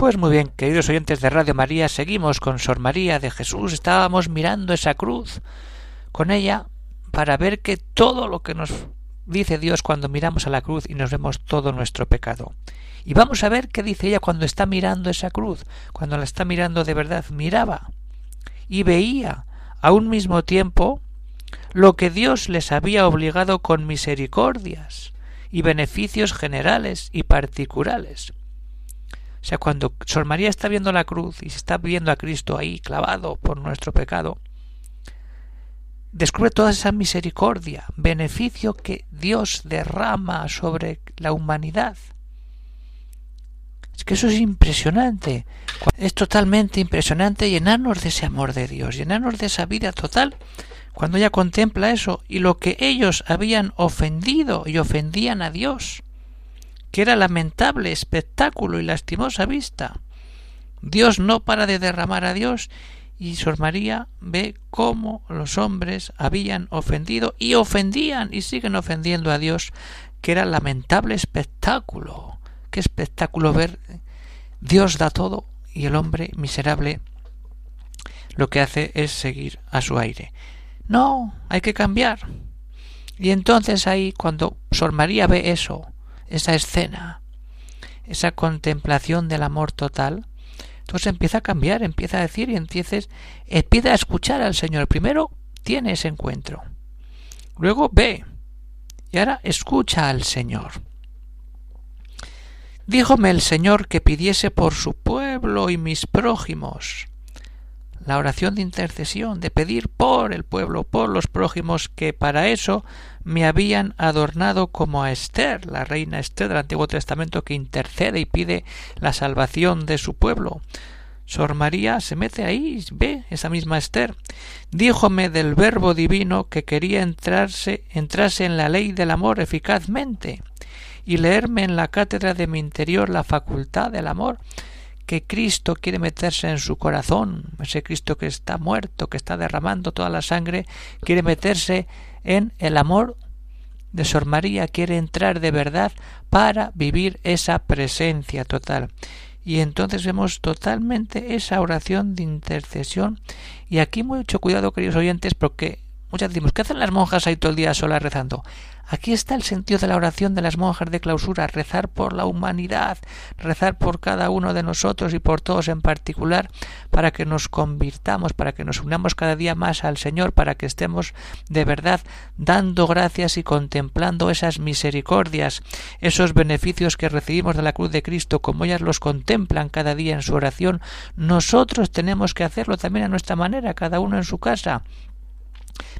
Pues 0.00 0.16
muy 0.16 0.30
bien, 0.30 0.50
queridos 0.56 0.88
oyentes 0.88 1.20
de 1.20 1.28
Radio 1.28 1.54
María, 1.54 1.86
seguimos 1.86 2.40
con 2.40 2.58
Sor 2.58 2.78
María 2.78 3.18
de 3.18 3.30
Jesús. 3.30 3.74
Estábamos 3.74 4.30
mirando 4.30 4.72
esa 4.72 4.94
cruz 4.94 5.42
con 6.10 6.30
ella 6.30 6.68
para 7.10 7.36
ver 7.36 7.60
que 7.60 7.76
todo 7.76 8.26
lo 8.26 8.40
que 8.40 8.54
nos 8.54 8.72
dice 9.26 9.58
Dios 9.58 9.82
cuando 9.82 10.08
miramos 10.08 10.46
a 10.46 10.50
la 10.50 10.62
cruz 10.62 10.88
y 10.88 10.94
nos 10.94 11.10
vemos 11.10 11.40
todo 11.40 11.72
nuestro 11.72 12.06
pecado. 12.06 12.54
Y 13.04 13.12
vamos 13.12 13.44
a 13.44 13.50
ver 13.50 13.68
qué 13.68 13.82
dice 13.82 14.08
ella 14.08 14.20
cuando 14.20 14.46
está 14.46 14.64
mirando 14.64 15.10
esa 15.10 15.30
cruz, 15.30 15.66
cuando 15.92 16.16
la 16.16 16.24
está 16.24 16.46
mirando 16.46 16.82
de 16.84 16.94
verdad, 16.94 17.26
miraba 17.28 17.90
y 18.70 18.84
veía 18.84 19.44
a 19.82 19.92
un 19.92 20.08
mismo 20.08 20.44
tiempo 20.44 21.02
lo 21.74 21.96
que 21.96 22.08
Dios 22.08 22.48
les 22.48 22.72
había 22.72 23.06
obligado 23.06 23.58
con 23.58 23.86
misericordias 23.86 25.12
y 25.50 25.60
beneficios 25.60 26.32
generales 26.32 27.10
y 27.12 27.24
particulares. 27.24 28.32
O 29.42 29.44
sea, 29.44 29.58
cuando 29.58 29.94
Sor 30.06 30.24
María 30.24 30.48
está 30.48 30.68
viendo 30.68 30.92
la 30.92 31.04
cruz 31.04 31.42
y 31.42 31.50
se 31.50 31.56
está 31.56 31.78
viendo 31.78 32.10
a 32.10 32.16
Cristo 32.16 32.58
ahí 32.58 32.78
clavado 32.78 33.36
por 33.36 33.58
nuestro 33.58 33.92
pecado, 33.92 34.38
descubre 36.12 36.50
toda 36.50 36.70
esa 36.70 36.92
misericordia, 36.92 37.84
beneficio 37.96 38.74
que 38.74 39.06
Dios 39.10 39.62
derrama 39.64 40.48
sobre 40.48 41.00
la 41.16 41.32
humanidad. 41.32 41.96
Es 43.96 44.04
que 44.04 44.14
eso 44.14 44.28
es 44.28 44.40
impresionante. 44.40 45.46
Es 45.96 46.14
totalmente 46.14 46.80
impresionante 46.80 47.50
llenarnos 47.50 48.02
de 48.02 48.08
ese 48.08 48.26
amor 48.26 48.54
de 48.54 48.66
Dios, 48.66 48.96
llenarnos 48.96 49.38
de 49.38 49.46
esa 49.46 49.66
vida 49.66 49.92
total 49.92 50.36
cuando 50.92 51.18
ella 51.18 51.30
contempla 51.30 51.90
eso 51.92 52.22
y 52.28 52.40
lo 52.40 52.58
que 52.58 52.76
ellos 52.80 53.24
habían 53.26 53.72
ofendido 53.76 54.64
y 54.66 54.78
ofendían 54.78 55.42
a 55.42 55.50
Dios, 55.50 56.02
que 56.90 57.02
era 57.02 57.16
lamentable 57.16 57.92
espectáculo 57.92 58.80
y 58.80 58.82
lastimosa 58.82 59.46
vista. 59.46 60.00
Dios 60.82 61.18
no 61.18 61.40
para 61.40 61.66
de 61.66 61.78
derramar 61.78 62.24
a 62.24 62.34
Dios 62.34 62.70
y 63.18 63.36
Sor 63.36 63.58
María 63.58 64.08
ve 64.20 64.54
cómo 64.70 65.22
los 65.28 65.58
hombres 65.58 66.12
habían 66.16 66.68
ofendido 66.70 67.34
y 67.38 67.54
ofendían 67.54 68.30
y 68.32 68.42
siguen 68.42 68.76
ofendiendo 68.76 69.30
a 69.30 69.38
Dios, 69.38 69.72
que 70.22 70.32
era 70.32 70.46
lamentable 70.46 71.14
espectáculo. 71.14 72.38
Qué 72.70 72.80
espectáculo 72.80 73.52
ver 73.52 73.78
Dios 74.60 74.96
da 74.96 75.10
todo 75.10 75.44
y 75.74 75.86
el 75.86 75.96
hombre 75.96 76.30
miserable 76.36 77.00
lo 78.36 78.48
que 78.48 78.60
hace 78.60 78.90
es 78.94 79.10
seguir 79.10 79.58
a 79.70 79.82
su 79.82 79.98
aire. 79.98 80.32
No, 80.88 81.34
hay 81.48 81.60
que 81.60 81.74
cambiar. 81.74 82.20
Y 83.18 83.30
entonces 83.30 83.86
ahí, 83.86 84.12
cuando 84.12 84.56
Sor 84.70 84.92
María 84.92 85.26
ve 85.26 85.50
eso, 85.50 85.89
esa 86.30 86.54
escena, 86.54 87.20
esa 88.04 88.32
contemplación 88.32 89.28
del 89.28 89.42
amor 89.42 89.72
total, 89.72 90.26
entonces 90.80 91.08
empieza 91.08 91.38
a 91.38 91.42
cambiar, 91.42 91.82
empieza 91.82 92.18
a 92.18 92.22
decir 92.22 92.48
y 92.48 92.56
entonces 92.56 93.10
empieza 93.46 93.90
a 93.90 93.94
escuchar 93.94 94.40
al 94.40 94.54
Señor. 94.54 94.88
Primero 94.88 95.30
tiene 95.62 95.92
ese 95.92 96.08
encuentro, 96.08 96.62
luego 97.58 97.90
ve 97.92 98.24
y 99.12 99.18
ahora 99.18 99.40
escucha 99.42 100.08
al 100.08 100.22
Señor. 100.22 100.72
Díjome 102.86 103.30
el 103.30 103.40
Señor 103.40 103.86
que 103.86 104.00
pidiese 104.00 104.50
por 104.50 104.74
su 104.74 104.94
pueblo 104.94 105.70
y 105.70 105.76
mis 105.76 106.06
prójimos 106.06 107.09
la 108.04 108.18
oración 108.18 108.54
de 108.54 108.62
intercesión, 108.62 109.40
de 109.40 109.50
pedir 109.50 109.88
por 109.88 110.32
el 110.32 110.44
pueblo, 110.44 110.84
por 110.84 111.08
los 111.08 111.26
prójimos, 111.26 111.88
que 111.88 112.12
para 112.12 112.48
eso 112.48 112.84
me 113.24 113.44
habían 113.44 113.94
adornado 113.98 114.68
como 114.68 115.02
a 115.02 115.12
Esther, 115.12 115.66
la 115.66 115.84
reina 115.84 116.18
Esther 116.18 116.48
del 116.48 116.58
Antiguo 116.58 116.86
Testamento, 116.88 117.42
que 117.42 117.54
intercede 117.54 118.20
y 118.20 118.24
pide 118.24 118.64
la 118.96 119.12
salvación 119.12 119.86
de 119.86 119.98
su 119.98 120.14
pueblo. 120.14 120.60
Sor 121.26 121.54
María 121.54 122.00
se 122.00 122.16
mete 122.16 122.44
ahí, 122.44 122.84
ve 122.90 123.24
esa 123.30 123.48
misma 123.50 123.78
Esther. 123.78 124.16
Díjome 124.72 125.28
del 125.30 125.54
verbo 125.54 125.94
divino 125.94 126.48
que 126.48 126.64
quería 126.64 127.02
entrarse, 127.02 127.84
entrase 127.90 128.46
en 128.46 128.56
la 128.56 128.68
ley 128.68 128.92
del 128.92 129.12
amor 129.12 129.38
eficazmente 129.38 130.42
y 131.04 131.18
leerme 131.18 131.62
en 131.62 131.76
la 131.76 131.88
cátedra 131.88 132.34
de 132.34 132.46
mi 132.46 132.58
interior 132.58 133.08
la 133.08 133.22
facultad 133.22 133.92
del 133.92 134.08
amor 134.08 134.38
que 135.10 135.24
Cristo 135.24 135.74
quiere 135.74 135.98
meterse 135.98 136.48
en 136.48 136.60
su 136.60 136.76
corazón, 136.76 137.42
ese 137.60 137.82
Cristo 137.82 138.16
que 138.16 138.28
está 138.28 138.58
muerto, 138.58 139.08
que 139.08 139.16
está 139.16 139.36
derramando 139.36 139.90
toda 139.90 140.08
la 140.08 140.22
sangre, 140.22 140.66
quiere 141.00 141.24
meterse 141.24 141.88
en 142.22 142.52
el 142.60 142.76
amor 142.76 143.16
de 143.90 144.04
Sor 144.04 144.24
María, 144.24 144.68
quiere 144.68 144.98
entrar 144.98 145.40
de 145.40 145.50
verdad 145.50 145.90
para 146.30 146.70
vivir 146.76 147.18
esa 147.24 147.58
presencia 147.58 148.44
total. 148.44 148.92
Y 149.44 149.58
entonces 149.58 150.04
vemos 150.04 150.40
totalmente 150.40 151.34
esa 151.34 151.60
oración 151.60 152.14
de 152.14 152.22
intercesión. 152.22 153.18
Y 153.68 153.78
aquí 153.78 154.04
mucho 154.04 154.38
cuidado, 154.38 154.70
queridos 154.70 154.94
oyentes, 154.94 155.34
porque 155.34 155.80
muchas 156.10 156.30
decimos, 156.30 156.52
¿qué 156.52 156.62
hacen 156.62 156.78
las 156.78 156.90
monjas 156.90 157.26
ahí 157.26 157.36
todo 157.36 157.50
el 157.50 157.56
día 157.56 157.74
solas 157.74 158.02
rezando? 158.02 158.42
Aquí 158.92 159.12
está 159.12 159.36
el 159.36 159.44
sentido 159.44 159.78
de 159.78 159.86
la 159.86 159.94
oración 159.94 160.34
de 160.34 160.42
las 160.42 160.56
monjas 160.56 160.90
de 160.90 160.98
clausura, 160.98 161.46
rezar 161.46 161.88
por 161.88 162.12
la 162.12 162.24
humanidad, 162.24 162.98
rezar 163.38 163.78
por 163.78 164.00
cada 164.00 164.30
uno 164.30 164.52
de 164.52 164.64
nosotros 164.64 165.14
y 165.14 165.20
por 165.20 165.40
todos 165.40 165.68
en 165.68 165.80
particular, 165.80 166.50
para 166.90 167.12
que 167.12 167.24
nos 167.24 167.48
convirtamos, 167.48 168.32
para 168.32 168.50
que 168.50 168.64
nos 168.64 168.80
unamos 168.80 169.14
cada 169.14 169.36
día 169.36 169.54
más 169.54 169.84
al 169.84 169.96
Señor, 169.96 170.32
para 170.32 170.56
que 170.56 170.66
estemos 170.66 171.14
de 171.48 171.64
verdad 171.64 172.00
dando 172.36 172.88
gracias 172.88 173.36
y 173.36 173.44
contemplando 173.44 174.28
esas 174.28 174.58
misericordias, 174.58 175.62
esos 176.00 176.34
beneficios 176.34 176.96
que 176.96 177.08
recibimos 177.08 177.54
de 177.54 177.62
la 177.62 177.72
cruz 177.72 177.92
de 177.92 178.02
Cristo, 178.02 178.40
como 178.42 178.64
ellas 178.64 178.80
los 178.80 178.98
contemplan 178.98 179.68
cada 179.68 179.94
día 179.94 180.14
en 180.14 180.22
su 180.22 180.34
oración, 180.34 180.80
nosotros 181.14 181.92
tenemos 181.92 182.34
que 182.34 182.42
hacerlo 182.42 182.76
también 182.76 183.04
a 183.04 183.08
nuestra 183.08 183.36
manera, 183.36 183.74
cada 183.74 184.00
uno 184.00 184.16
en 184.16 184.24
su 184.24 184.38
casa, 184.38 184.82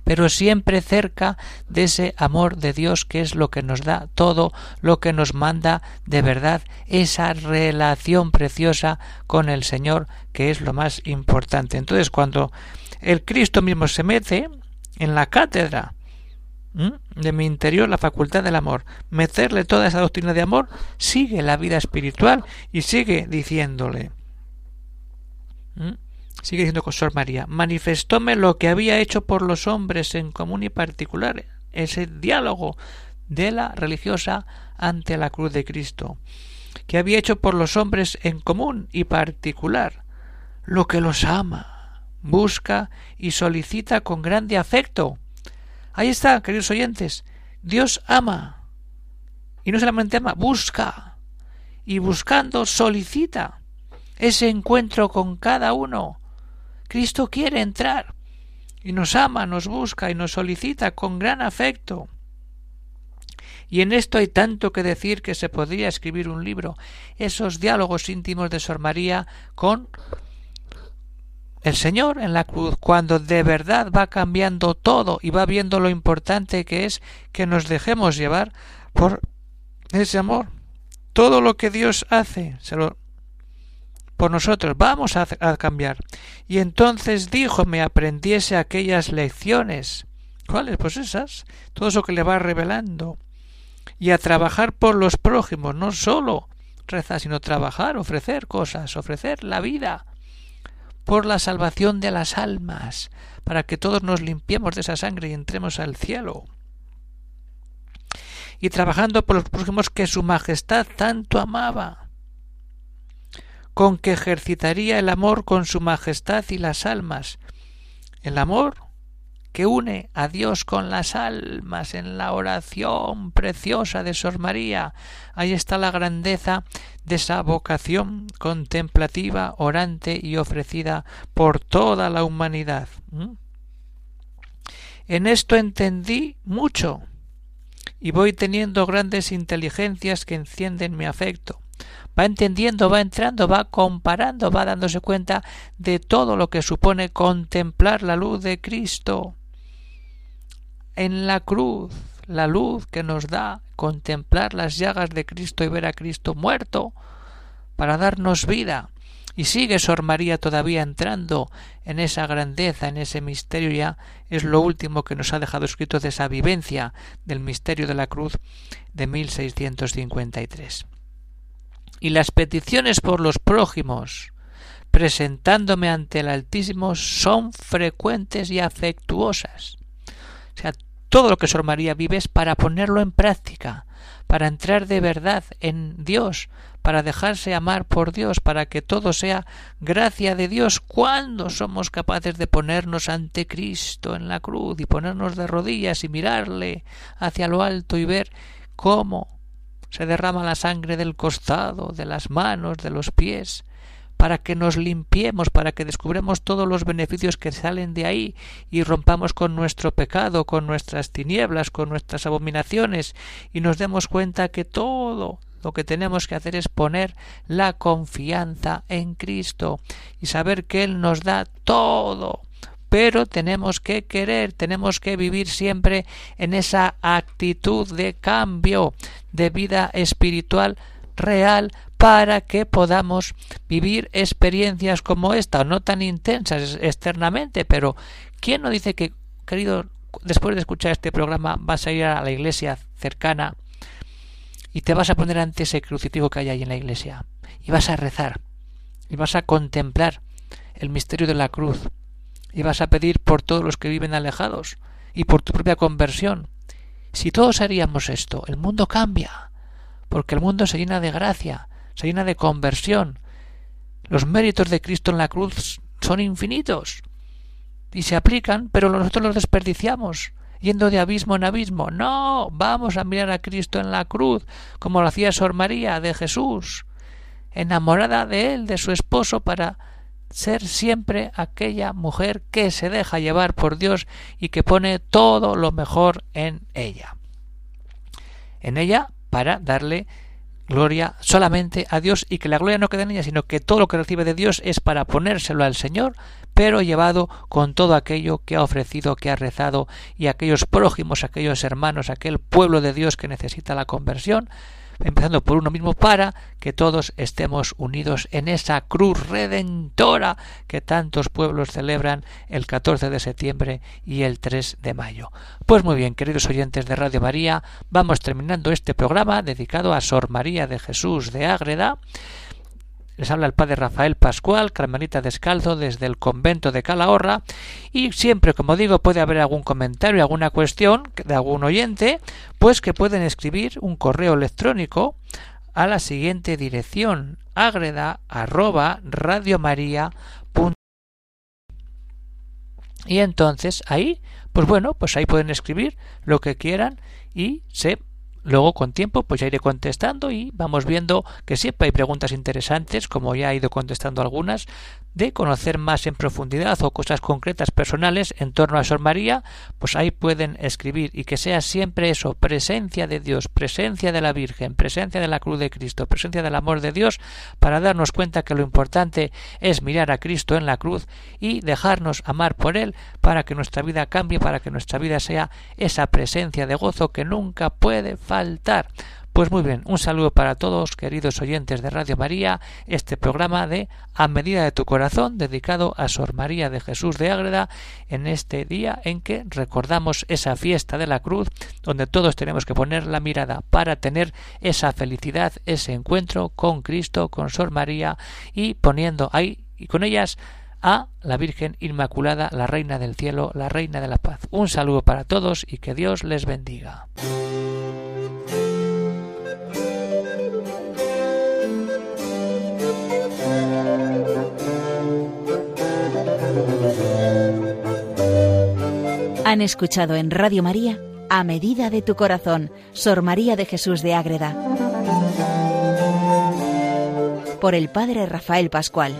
pero 0.04 0.28
siempre 0.28 0.80
cerca 0.80 1.36
de 1.68 1.84
ese 1.84 2.14
amor 2.16 2.56
de 2.56 2.72
Dios 2.72 3.04
que 3.04 3.20
es 3.20 3.34
lo 3.34 3.50
que 3.50 3.62
nos 3.62 3.82
da 3.82 4.08
todo, 4.14 4.52
lo 4.80 5.00
que 5.00 5.12
nos 5.12 5.34
manda 5.34 5.82
de 6.06 6.22
verdad, 6.22 6.62
esa 6.86 7.32
relación 7.32 8.30
preciosa 8.30 8.98
con 9.26 9.48
el 9.48 9.64
Señor 9.64 10.08
que 10.32 10.50
es 10.50 10.60
lo 10.60 10.72
más 10.72 11.02
importante. 11.04 11.76
Entonces 11.76 12.10
cuando 12.10 12.52
el 13.00 13.24
Cristo 13.24 13.62
mismo 13.62 13.88
se 13.88 14.02
mete 14.02 14.48
en 14.98 15.14
la 15.14 15.26
cátedra 15.26 15.94
de 16.72 17.32
mi 17.32 17.46
interior 17.46 17.88
la 17.88 17.98
facultad 17.98 18.44
del 18.44 18.54
amor, 18.54 18.84
meterle 19.10 19.64
toda 19.64 19.88
esa 19.88 20.00
doctrina 20.00 20.32
de 20.34 20.42
amor, 20.42 20.68
sigue 20.98 21.42
la 21.42 21.56
vida 21.56 21.76
espiritual 21.76 22.44
y 22.70 22.82
sigue 22.82 23.26
diciéndole 23.28 24.12
sigue 26.42 26.62
diciendo 26.62 26.82
con 26.82 26.92
Sor 26.92 27.14
María, 27.14 27.46
manifestóme 27.46 28.36
lo 28.36 28.58
que 28.58 28.68
había 28.68 28.98
hecho 28.98 29.22
por 29.22 29.42
los 29.42 29.66
hombres 29.66 30.14
en 30.14 30.32
común 30.32 30.62
y 30.62 30.68
particular, 30.68 31.44
ese 31.72 32.06
diálogo 32.06 32.76
de 33.28 33.50
la 33.50 33.68
religiosa 33.70 34.46
ante 34.76 35.16
la 35.16 35.30
cruz 35.30 35.52
de 35.52 35.64
Cristo, 35.64 36.18
que 36.86 36.98
había 36.98 37.18
hecho 37.18 37.36
por 37.36 37.54
los 37.54 37.76
hombres 37.76 38.18
en 38.22 38.40
común 38.40 38.88
y 38.92 39.04
particular, 39.04 40.04
lo 40.64 40.86
que 40.86 41.00
los 41.00 41.24
ama, 41.24 42.02
busca 42.22 42.90
y 43.18 43.32
solicita 43.32 44.00
con 44.00 44.22
grande 44.22 44.56
afecto. 44.56 45.18
Ahí 45.92 46.08
está, 46.08 46.42
queridos 46.42 46.70
oyentes, 46.70 47.24
Dios 47.62 48.02
ama, 48.06 48.64
y 49.64 49.72
no 49.72 49.78
solamente 49.78 50.16
ama, 50.16 50.34
busca, 50.34 51.16
y 51.84 51.98
buscando 51.98 52.66
solicita 52.66 53.60
ese 54.18 54.48
encuentro 54.48 55.08
con 55.08 55.36
cada 55.36 55.72
uno, 55.72 56.19
Cristo 56.90 57.28
quiere 57.28 57.60
entrar 57.60 58.16
y 58.82 58.92
nos 58.92 59.14
ama, 59.14 59.46
nos 59.46 59.68
busca 59.68 60.10
y 60.10 60.16
nos 60.16 60.32
solicita 60.32 60.90
con 60.90 61.20
gran 61.20 61.40
afecto. 61.40 62.08
Y 63.68 63.82
en 63.82 63.92
esto 63.92 64.18
hay 64.18 64.26
tanto 64.26 64.72
que 64.72 64.82
decir 64.82 65.22
que 65.22 65.36
se 65.36 65.48
podría 65.48 65.86
escribir 65.86 66.28
un 66.28 66.42
libro, 66.42 66.76
esos 67.16 67.60
diálogos 67.60 68.08
íntimos 68.08 68.50
de 68.50 68.58
Sor 68.58 68.80
María 68.80 69.28
con 69.54 69.88
el 71.62 71.76
Señor 71.76 72.18
en 72.18 72.32
la 72.32 72.42
cruz, 72.42 72.74
cuando 72.80 73.20
de 73.20 73.44
verdad 73.44 73.92
va 73.96 74.08
cambiando 74.08 74.74
todo 74.74 75.20
y 75.22 75.30
va 75.30 75.46
viendo 75.46 75.78
lo 75.78 75.90
importante 75.90 76.64
que 76.64 76.86
es 76.86 77.02
que 77.30 77.46
nos 77.46 77.68
dejemos 77.68 78.16
llevar 78.16 78.52
por 78.94 79.20
ese 79.92 80.18
amor. 80.18 80.48
Todo 81.12 81.40
lo 81.40 81.56
que 81.56 81.70
Dios 81.70 82.04
hace, 82.10 82.58
se 82.60 82.74
lo 82.74 82.96
por 84.20 84.30
nosotros, 84.30 84.76
vamos 84.76 85.16
a, 85.16 85.24
cambiar. 85.56 85.96
Y 86.46 86.58
entonces 86.58 87.30
dijo, 87.30 87.64
me 87.64 87.80
aprendiese 87.80 88.58
aquellas 88.58 89.12
lecciones. 89.12 90.06
¿Cuáles? 90.46 90.76
Pues 90.76 90.98
esas. 90.98 91.46
Todo 91.72 91.88
eso 91.88 92.02
que 92.02 92.12
le 92.12 92.22
va 92.22 92.38
revelando. 92.38 93.16
Y 93.98 94.10
a 94.10 94.18
trabajar 94.18 94.74
por 94.74 94.94
los 94.94 95.16
prójimos, 95.16 95.74
no 95.74 95.90
solo 95.92 96.50
rezar, 96.86 97.18
sino 97.20 97.40
trabajar, 97.40 97.96
ofrecer 97.96 98.46
cosas, 98.46 98.94
ofrecer 98.98 99.42
la 99.42 99.60
vida 99.60 100.04
por 101.04 101.24
la 101.24 101.38
salvación 101.38 102.00
de 102.00 102.10
las 102.10 102.36
almas, 102.36 103.10
para 103.42 103.62
que 103.62 103.78
todos 103.78 104.02
nos 104.02 104.20
limpiemos 104.20 104.74
de 104.74 104.82
esa 104.82 104.98
sangre 104.98 105.30
y 105.30 105.32
entremos 105.32 105.80
al 105.80 105.96
cielo. 105.96 106.44
Y 108.58 108.68
trabajando 108.68 109.24
por 109.24 109.36
los 109.36 109.48
prójimos 109.48 109.88
que 109.88 110.06
su 110.06 110.22
majestad 110.22 110.86
tanto 110.94 111.40
amaba 111.40 112.09
con 113.74 113.98
que 113.98 114.12
ejercitaría 114.12 114.98
el 114.98 115.08
amor 115.08 115.44
con 115.44 115.64
su 115.66 115.80
majestad 115.80 116.44
y 116.48 116.58
las 116.58 116.86
almas. 116.86 117.38
El 118.22 118.38
amor 118.38 118.90
que 119.52 119.66
une 119.66 120.10
a 120.14 120.28
Dios 120.28 120.64
con 120.64 120.90
las 120.90 121.16
almas 121.16 121.94
en 121.94 122.16
la 122.16 122.32
oración 122.32 123.32
preciosa 123.32 124.02
de 124.02 124.14
Sor 124.14 124.38
María. 124.38 124.94
Ahí 125.34 125.52
está 125.52 125.76
la 125.78 125.90
grandeza 125.90 126.64
de 127.04 127.16
esa 127.16 127.42
vocación 127.42 128.28
contemplativa, 128.38 129.54
orante 129.58 130.20
y 130.22 130.36
ofrecida 130.36 131.04
por 131.34 131.58
toda 131.58 132.10
la 132.10 132.22
humanidad. 132.24 132.88
¿Mm? 133.10 133.32
En 135.08 135.26
esto 135.26 135.56
entendí 135.56 136.36
mucho 136.44 137.02
y 137.98 138.12
voy 138.12 138.32
teniendo 138.32 138.86
grandes 138.86 139.32
inteligencias 139.32 140.24
que 140.24 140.36
encienden 140.36 140.96
mi 140.96 141.04
afecto. 141.04 141.60
Va 142.20 142.26
entendiendo, 142.26 142.90
va 142.90 143.00
entrando, 143.00 143.48
va 143.48 143.64
comparando, 143.64 144.50
va 144.50 144.66
dándose 144.66 145.00
cuenta 145.00 145.42
de 145.78 145.98
todo 145.98 146.36
lo 146.36 146.50
que 146.50 146.60
supone 146.60 147.08
contemplar 147.08 148.02
la 148.02 148.14
luz 148.14 148.42
de 148.42 148.60
Cristo 148.60 149.36
en 150.96 151.26
la 151.26 151.40
cruz, 151.40 151.94
la 152.26 152.46
luz 152.46 152.86
que 152.86 153.02
nos 153.02 153.28
da 153.28 153.62
contemplar 153.74 154.52
las 154.52 154.76
llagas 154.76 155.08
de 155.08 155.24
Cristo 155.24 155.64
y 155.64 155.68
ver 155.68 155.86
a 155.86 155.94
Cristo 155.94 156.34
muerto 156.34 156.92
para 157.76 157.96
darnos 157.96 158.44
vida. 158.44 158.90
Y 159.34 159.46
sigue 159.46 159.78
Sor 159.78 160.02
María 160.02 160.36
todavía 160.36 160.82
entrando 160.82 161.50
en 161.86 161.98
esa 162.00 162.26
grandeza, 162.26 162.88
en 162.88 162.98
ese 162.98 163.22
misterio 163.22 163.70
ya 163.70 163.96
es 164.28 164.44
lo 164.44 164.60
último 164.60 165.04
que 165.04 165.16
nos 165.16 165.32
ha 165.32 165.38
dejado 165.38 165.64
escrito 165.64 166.00
de 166.00 166.10
esa 166.10 166.28
vivencia 166.28 166.92
del 167.24 167.40
misterio 167.40 167.86
de 167.86 167.94
la 167.94 168.08
cruz 168.08 168.36
de 168.92 169.06
1653. 169.06 170.84
Y 172.00 172.10
las 172.10 172.30
peticiones 172.30 173.00
por 173.00 173.20
los 173.20 173.38
prójimos, 173.38 174.32
presentándome 174.90 175.90
ante 175.90 176.20
el 176.20 176.28
Altísimo, 176.28 176.94
son 176.94 177.52
frecuentes 177.52 178.50
y 178.50 178.58
afectuosas. 178.58 179.76
O 180.56 180.60
sea, 180.60 180.72
todo 181.10 181.28
lo 181.28 181.36
que 181.36 181.46
Sor 181.46 181.62
María 181.62 181.94
vive 181.94 182.16
es 182.16 182.28
para 182.28 182.54
ponerlo 182.54 183.00
en 183.00 183.12
práctica, 183.12 183.84
para 184.26 184.46
entrar 184.46 184.86
de 184.86 185.00
verdad 185.00 185.44
en 185.60 186.04
Dios, 186.04 186.48
para 186.82 187.02
dejarse 187.02 187.54
amar 187.54 187.84
por 187.84 188.12
Dios, 188.12 188.40
para 188.40 188.66
que 188.66 188.80
todo 188.80 189.12
sea 189.12 189.44
gracia 189.80 190.34
de 190.34 190.48
Dios. 190.48 190.80
cuando 190.80 191.50
somos 191.50 191.90
capaces 191.90 192.38
de 192.38 192.46
ponernos 192.46 193.08
ante 193.08 193.46
Cristo 193.46 194.14
en 194.14 194.28
la 194.28 194.40
cruz 194.40 194.80
y 194.80 194.86
ponernos 194.86 195.36
de 195.36 195.46
rodillas 195.46 196.04
y 196.04 196.08
mirarle 196.08 196.84
hacia 197.18 197.48
lo 197.48 197.62
alto 197.62 197.98
y 197.98 198.04
ver 198.04 198.30
cómo 198.76 199.39
se 199.90 200.06
derrama 200.06 200.44
la 200.44 200.54
sangre 200.54 200.96
del 200.96 201.16
costado, 201.16 201.92
de 201.94 202.04
las 202.04 202.30
manos, 202.30 202.78
de 202.78 202.90
los 202.90 203.10
pies, 203.10 203.64
para 204.16 204.36
que 204.38 204.54
nos 204.54 204.76
limpiemos, 204.76 205.48
para 205.48 205.72
que 205.72 205.86
descubremos 205.86 206.42
todos 206.42 206.68
los 206.68 206.84
beneficios 206.84 207.38
que 207.38 207.52
salen 207.52 207.94
de 207.94 208.04
ahí 208.04 208.34
y 208.70 208.82
rompamos 208.82 209.32
con 209.32 209.56
nuestro 209.56 209.92
pecado, 209.92 210.44
con 210.44 210.66
nuestras 210.66 211.10
tinieblas, 211.10 211.70
con 211.70 211.88
nuestras 211.88 212.26
abominaciones 212.26 213.14
y 213.52 213.62
nos 213.62 213.78
demos 213.78 214.08
cuenta 214.08 214.48
que 214.48 214.66
todo 214.66 215.38
lo 215.62 215.72
que 215.72 215.84
tenemos 215.84 216.26
que 216.26 216.34
hacer 216.34 216.54
es 216.54 216.68
poner 216.68 217.16
la 217.48 217.72
confianza 217.72 218.84
en 218.88 219.14
Cristo 219.14 219.80
y 220.20 220.26
saber 220.26 220.64
que 220.64 220.84
Él 220.84 221.00
nos 221.00 221.20
da 221.20 221.46
todo 221.64 222.42
pero 222.90 223.24
tenemos 223.24 223.80
que 223.80 224.04
querer, 224.04 224.52
tenemos 224.52 224.98
que 225.00 225.16
vivir 225.16 225.48
siempre 225.48 226.04
en 226.36 226.52
esa 226.52 226.96
actitud 227.00 227.88
de 227.94 228.14
cambio 228.14 228.92
de 229.32 229.48
vida 229.48 229.90
espiritual 229.94 230.76
real 231.16 231.70
para 231.96 232.40
que 232.40 232.66
podamos 232.66 233.34
vivir 233.68 234.10
experiencias 234.12 235.02
como 235.02 235.34
esta, 235.34 235.62
no 235.62 235.80
tan 235.80 236.02
intensas 236.02 236.78
externamente, 236.80 237.64
pero 237.64 237.94
¿quién 238.40 238.62
no 238.62 238.70
dice 238.70 238.94
que, 238.94 239.12
querido, 239.46 239.86
después 240.22 240.56
de 240.56 240.60
escuchar 240.60 240.90
este 240.90 241.12
programa 241.12 241.56
vas 241.60 241.86
a 241.86 241.92
ir 241.92 242.04
a 242.04 242.22
la 242.22 242.32
iglesia 242.32 242.76
cercana 242.96 243.54
y 244.72 244.80
te 244.80 244.94
vas 244.94 245.10
a 245.10 245.14
poner 245.14 245.38
ante 245.38 245.62
ese 245.62 245.80
crucifijo 245.80 246.28
que 246.28 246.40
hay 246.40 246.48
ahí 246.48 246.62
en 246.64 246.68
la 246.68 246.76
iglesia 246.76 247.24
y 247.62 247.70
vas 247.70 247.88
a 247.88 247.96
rezar 247.96 248.40
y 249.08 249.14
vas 249.14 249.36
a 249.36 249.42
contemplar 249.42 250.22
el 250.74 250.88
misterio 250.88 251.28
de 251.28 251.34
la 251.34 251.50
cruz 251.50 251.88
y 252.52 252.62
vas 252.62 252.80
a 252.80 252.88
pedir 252.88 253.20
por 253.20 253.42
todos 253.42 253.64
los 253.64 253.76
que 253.76 253.88
viven 253.88 254.14
alejados 254.14 254.78
y 255.14 255.24
por 255.24 255.42
tu 255.42 255.52
propia 255.52 255.76
conversión. 255.76 256.48
Si 257.12 257.30
todos 257.30 257.60
haríamos 257.60 258.08
esto, 258.08 258.44
el 258.46 258.56
mundo 258.56 258.86
cambia, 258.86 259.50
porque 260.08 260.34
el 260.34 260.40
mundo 260.40 260.66
se 260.66 260.78
llena 260.78 261.00
de 261.00 261.10
gracia, 261.10 261.68
se 261.94 262.06
llena 262.06 262.24
de 262.24 262.36
conversión. 262.36 263.18
Los 264.04 264.26
méritos 264.26 264.70
de 264.70 264.80
Cristo 264.80 265.10
en 265.10 265.18
la 265.18 265.28
cruz 265.28 265.80
son 266.00 266.20
infinitos 266.20 267.02
y 267.92 268.02
se 268.02 268.16
aplican, 268.16 268.68
pero 268.70 268.90
nosotros 268.90 269.24
los 269.24 269.34
desperdiciamos 269.34 270.32
yendo 270.60 270.90
de 270.90 271.00
abismo 271.00 271.36
en 271.36 271.44
abismo. 271.44 271.90
No, 271.90 272.48
vamos 272.52 272.96
a 272.96 273.04
mirar 273.04 273.30
a 273.30 273.40
Cristo 273.40 273.80
en 273.80 273.90
la 273.90 274.04
cruz, 274.04 274.46
como 274.78 275.00
lo 275.00 275.08
hacía 275.08 275.32
Sor 275.32 275.54
María 275.54 276.00
de 276.00 276.14
Jesús, 276.14 276.86
enamorada 277.50 278.26
de 278.26 278.54
él, 278.54 278.66
de 278.66 278.78
su 278.78 278.92
esposo, 278.92 279.40
para 279.40 279.78
ser 280.30 280.66
siempre 280.66 281.30
aquella 281.34 281.92
mujer 281.92 282.42
que 282.50 282.70
se 282.70 282.88
deja 282.88 283.18
llevar 283.18 283.54
por 283.54 283.76
Dios 283.76 284.06
y 284.38 284.48
que 284.48 284.62
pone 284.62 284.98
todo 284.98 285.56
lo 285.56 285.72
mejor 285.72 286.24
en 286.34 286.60
ella. 286.74 287.16
En 288.60 288.76
ella 288.76 289.08
para 289.30 289.58
darle 289.58 290.06
gloria 290.70 291.16
solamente 291.20 291.86
a 291.90 292.00
Dios 292.00 292.24
y 292.28 292.38
que 292.38 292.48
la 292.48 292.58
gloria 292.58 292.78
no 292.78 292.88
quede 292.88 293.02
en 293.02 293.10
ella, 293.10 293.22
sino 293.22 293.42
que 293.42 293.60
todo 293.60 293.80
lo 293.80 293.88
que 293.88 293.96
recibe 293.96 294.24
de 294.24 294.34
Dios 294.34 294.62
es 294.64 294.80
para 294.80 295.04
ponérselo 295.04 295.64
al 295.64 295.74
Señor, 295.74 296.14
pero 296.54 296.80
llevado 296.80 297.28
con 297.48 297.74
todo 297.74 297.94
aquello 297.94 298.38
que 298.38 298.56
ha 298.56 298.62
ofrecido, 298.62 299.16
que 299.16 299.30
ha 299.30 299.36
rezado 299.36 299.88
y 300.16 300.28
aquellos 300.28 300.64
prójimos, 300.66 301.24
aquellos 301.24 301.64
hermanos, 301.64 302.08
aquel 302.08 302.38
pueblo 302.38 302.80
de 302.80 302.92
Dios 302.92 303.16
que 303.16 303.28
necesita 303.28 303.74
la 303.74 303.84
conversión, 303.84 304.48
empezando 305.02 305.42
por 305.42 305.56
uno 305.56 305.70
mismo, 305.70 305.94
para 305.94 306.34
que 306.58 306.72
todos 306.72 307.12
estemos 307.16 307.74
unidos 307.78 308.28
en 308.30 308.48
esa 308.48 308.80
cruz 308.82 309.28
redentora 309.28 310.36
que 310.66 310.80
tantos 310.80 311.28
pueblos 311.28 311.70
celebran 311.70 312.24
el 312.48 312.66
14 312.66 313.10
de 313.10 313.20
septiembre 313.20 313.80
y 314.04 314.22
el 314.22 314.40
3 314.40 314.78
de 314.82 314.94
mayo. 314.94 315.30
Pues 315.66 315.84
muy 315.84 315.96
bien, 315.96 316.14
queridos 316.14 316.46
oyentes 316.46 316.86
de 316.86 316.96
Radio 316.96 317.20
María, 317.20 317.62
vamos 317.90 318.20
terminando 318.20 318.72
este 318.72 318.94
programa 318.94 319.42
dedicado 319.42 319.94
a 319.94 320.00
Sor 320.00 320.30
María 320.30 320.66
de 320.66 320.78
Jesús 320.78 321.32
de 321.32 321.46
Ágreda. 321.46 321.98
Les 323.16 323.30
habla 323.30 323.46
el 323.46 323.52
padre 323.52 323.76
Rafael 323.76 324.14
Pascual, 324.14 324.72
carmelita 324.72 325.20
descalzo 325.20 325.76
desde 325.76 326.06
el 326.06 326.16
convento 326.16 326.72
de 326.72 326.82
Calahorra. 326.82 327.42
Y 327.92 328.12
siempre, 328.12 328.54
como 328.54 328.76
digo, 328.76 328.98
puede 329.00 329.20
haber 329.20 329.38
algún 329.38 329.62
comentario, 329.62 330.22
alguna 330.22 330.50
cuestión 330.50 331.02
de 331.24 331.34
algún 331.34 331.62
oyente, 331.64 332.20
pues 332.58 332.80
que 332.80 332.94
pueden 332.94 333.22
escribir 333.22 333.78
un 333.80 333.96
correo 333.96 334.34
electrónico 334.34 335.16
a 335.74 335.86
la 335.86 335.98
siguiente 335.98 336.56
dirección 336.56 337.38
agreda 337.54 338.20
y 343.06 343.18
entonces 343.18 343.82
ahí 343.86 344.20
pues 344.52 344.66
bueno 344.66 344.94
pues 344.94 345.16
ahí 345.16 345.26
pueden 345.26 345.50
escribir 345.50 345.96
lo 346.24 346.40
que 346.40 346.56
quieran 346.56 347.00
y 347.34 347.62
se 347.72 347.98
Luego, 348.42 348.72
con 348.72 348.92
tiempo, 348.92 349.22
pues 349.22 349.40
ya 349.40 349.46
iré 349.46 349.58
contestando 349.58 350.30
y 350.30 350.50
vamos 350.54 350.86
viendo 350.86 351.24
que 351.44 351.56
siempre 351.56 351.86
hay 351.86 351.92
preguntas 351.92 352.32
interesantes, 352.32 353.08
como 353.08 353.34
ya 353.34 353.52
he 353.52 353.56
ido 353.56 353.70
contestando 353.70 354.22
algunas, 354.22 354.66
de 355.14 355.32
conocer 355.32 355.78
más 355.78 356.06
en 356.06 356.14
profundidad 356.14 356.80
o 356.82 356.92
cosas 356.92 357.20
concretas 357.20 357.70
personales 357.70 358.32
en 358.38 358.52
torno 358.52 358.78
a 358.78 358.84
Sor 358.84 359.00
María, 359.00 359.42
pues 359.78 359.96
ahí 359.96 360.10
pueden 360.10 360.56
escribir. 360.60 361.10
Y 361.12 361.24
que 361.24 361.36
sea 361.36 361.60
siempre 361.60 362.10
eso, 362.10 362.34
presencia 362.34 363.06
de 363.06 363.20
Dios, 363.20 363.48
presencia 363.48 364.12
de 364.12 364.20
la 364.20 364.32
Virgen, 364.32 364.74
presencia 364.74 365.20
de 365.20 365.28
la 365.28 365.40
cruz 365.40 365.58
de 365.58 365.70
Cristo, 365.70 366.06
presencia 366.06 366.42
del 366.42 366.54
amor 366.54 366.80
de 366.80 366.92
Dios, 366.92 367.18
para 367.58 367.80
darnos 367.80 368.12
cuenta 368.12 368.42
que 368.42 368.54
lo 368.54 368.62
importante 368.62 369.32
es 369.60 369.82
mirar 369.82 370.10
a 370.10 370.18
Cristo 370.18 370.56
en 370.56 370.66
la 370.66 370.76
cruz 370.76 371.06
y 371.40 371.60
dejarnos 371.60 372.22
amar 372.24 372.54
por 372.54 372.76
Él 372.76 372.94
para 373.20 373.42
que 373.42 373.54
nuestra 373.54 373.82
vida 373.82 374.06
cambie, 374.06 374.38
para 374.38 374.60
que 374.60 374.70
nuestra 374.70 374.98
vida 374.98 375.18
sea 375.18 375.50
esa 375.76 376.06
presencia 376.06 376.66
de 376.66 376.74
gozo 376.76 377.08
que 377.08 377.24
nunca 377.24 377.70
puede 377.70 378.16
Pues 379.32 379.50
muy 379.50 379.62
bien, 379.62 379.82
un 379.86 379.98
saludo 379.98 380.30
para 380.30 380.54
todos, 380.54 380.94
queridos 380.94 381.40
oyentes 381.40 381.82
de 381.82 381.90
Radio 381.90 382.16
María, 382.16 382.60
este 382.86 383.16
programa 383.16 383.66
de 383.66 383.88
A 384.14 384.28
medida 384.28 384.62
de 384.62 384.70
tu 384.70 384.84
corazón, 384.84 385.36
dedicado 385.36 385.94
a 385.96 386.06
Sor 386.06 386.32
María 386.32 386.70
de 386.70 386.78
Jesús 386.78 387.18
de 387.18 387.32
Ágreda, 387.32 387.68
en 388.08 388.28
este 388.28 388.64
día 388.64 389.00
en 389.02 389.20
que 389.20 389.42
recordamos 389.48 390.26
esa 390.28 390.54
fiesta 390.54 390.96
de 390.96 391.08
la 391.08 391.18
cruz, 391.18 391.48
donde 391.82 392.06
todos 392.06 392.36
tenemos 392.36 392.64
que 392.64 392.74
poner 392.74 393.04
la 393.04 393.18
mirada 393.18 393.62
para 393.68 393.96
tener 393.96 394.32
esa 394.60 394.92
felicidad, 394.92 395.54
ese 395.66 395.92
encuentro 395.92 396.50
con 396.50 396.82
Cristo, 396.82 397.30
con 397.30 397.50
Sor 397.50 397.72
María, 397.72 398.16
y 398.52 398.74
poniendo 398.74 399.28
ahí 399.32 399.64
y 399.76 399.88
con 399.88 400.04
ellas 400.04 400.38
a 400.82 401.08
la 401.22 401.36
Virgen 401.36 401.76
Inmaculada, 401.80 402.48
la 402.52 402.66
Reina 402.66 402.98
del 402.98 403.14
Cielo, 403.14 403.50
la 403.54 403.68
Reina 403.68 404.00
de 404.00 404.08
la 404.08 404.18
Paz. 404.18 404.40
Un 404.50 404.68
saludo 404.68 405.02
para 405.02 405.24
todos 405.24 405.64
y 405.68 405.78
que 405.78 405.94
Dios 405.94 406.24
les 406.24 406.46
bendiga. 406.46 407.08
Han 419.44 419.62
escuchado 419.62 420.14
en 420.14 420.30
Radio 420.30 420.62
María 420.62 421.00
A 421.28 421.42
Medida 421.42 421.90
de 421.90 422.02
tu 422.02 422.14
Corazón, 422.14 422.70
Sor 422.92 423.22
María 423.22 423.56
de 423.56 423.66
Jesús 423.66 424.00
de 424.00 424.14
Ágreda, 424.14 424.56
por 427.60 427.74
el 427.74 427.88
Padre 427.88 428.26
Rafael 428.26 428.70
Pascual. 428.70 429.12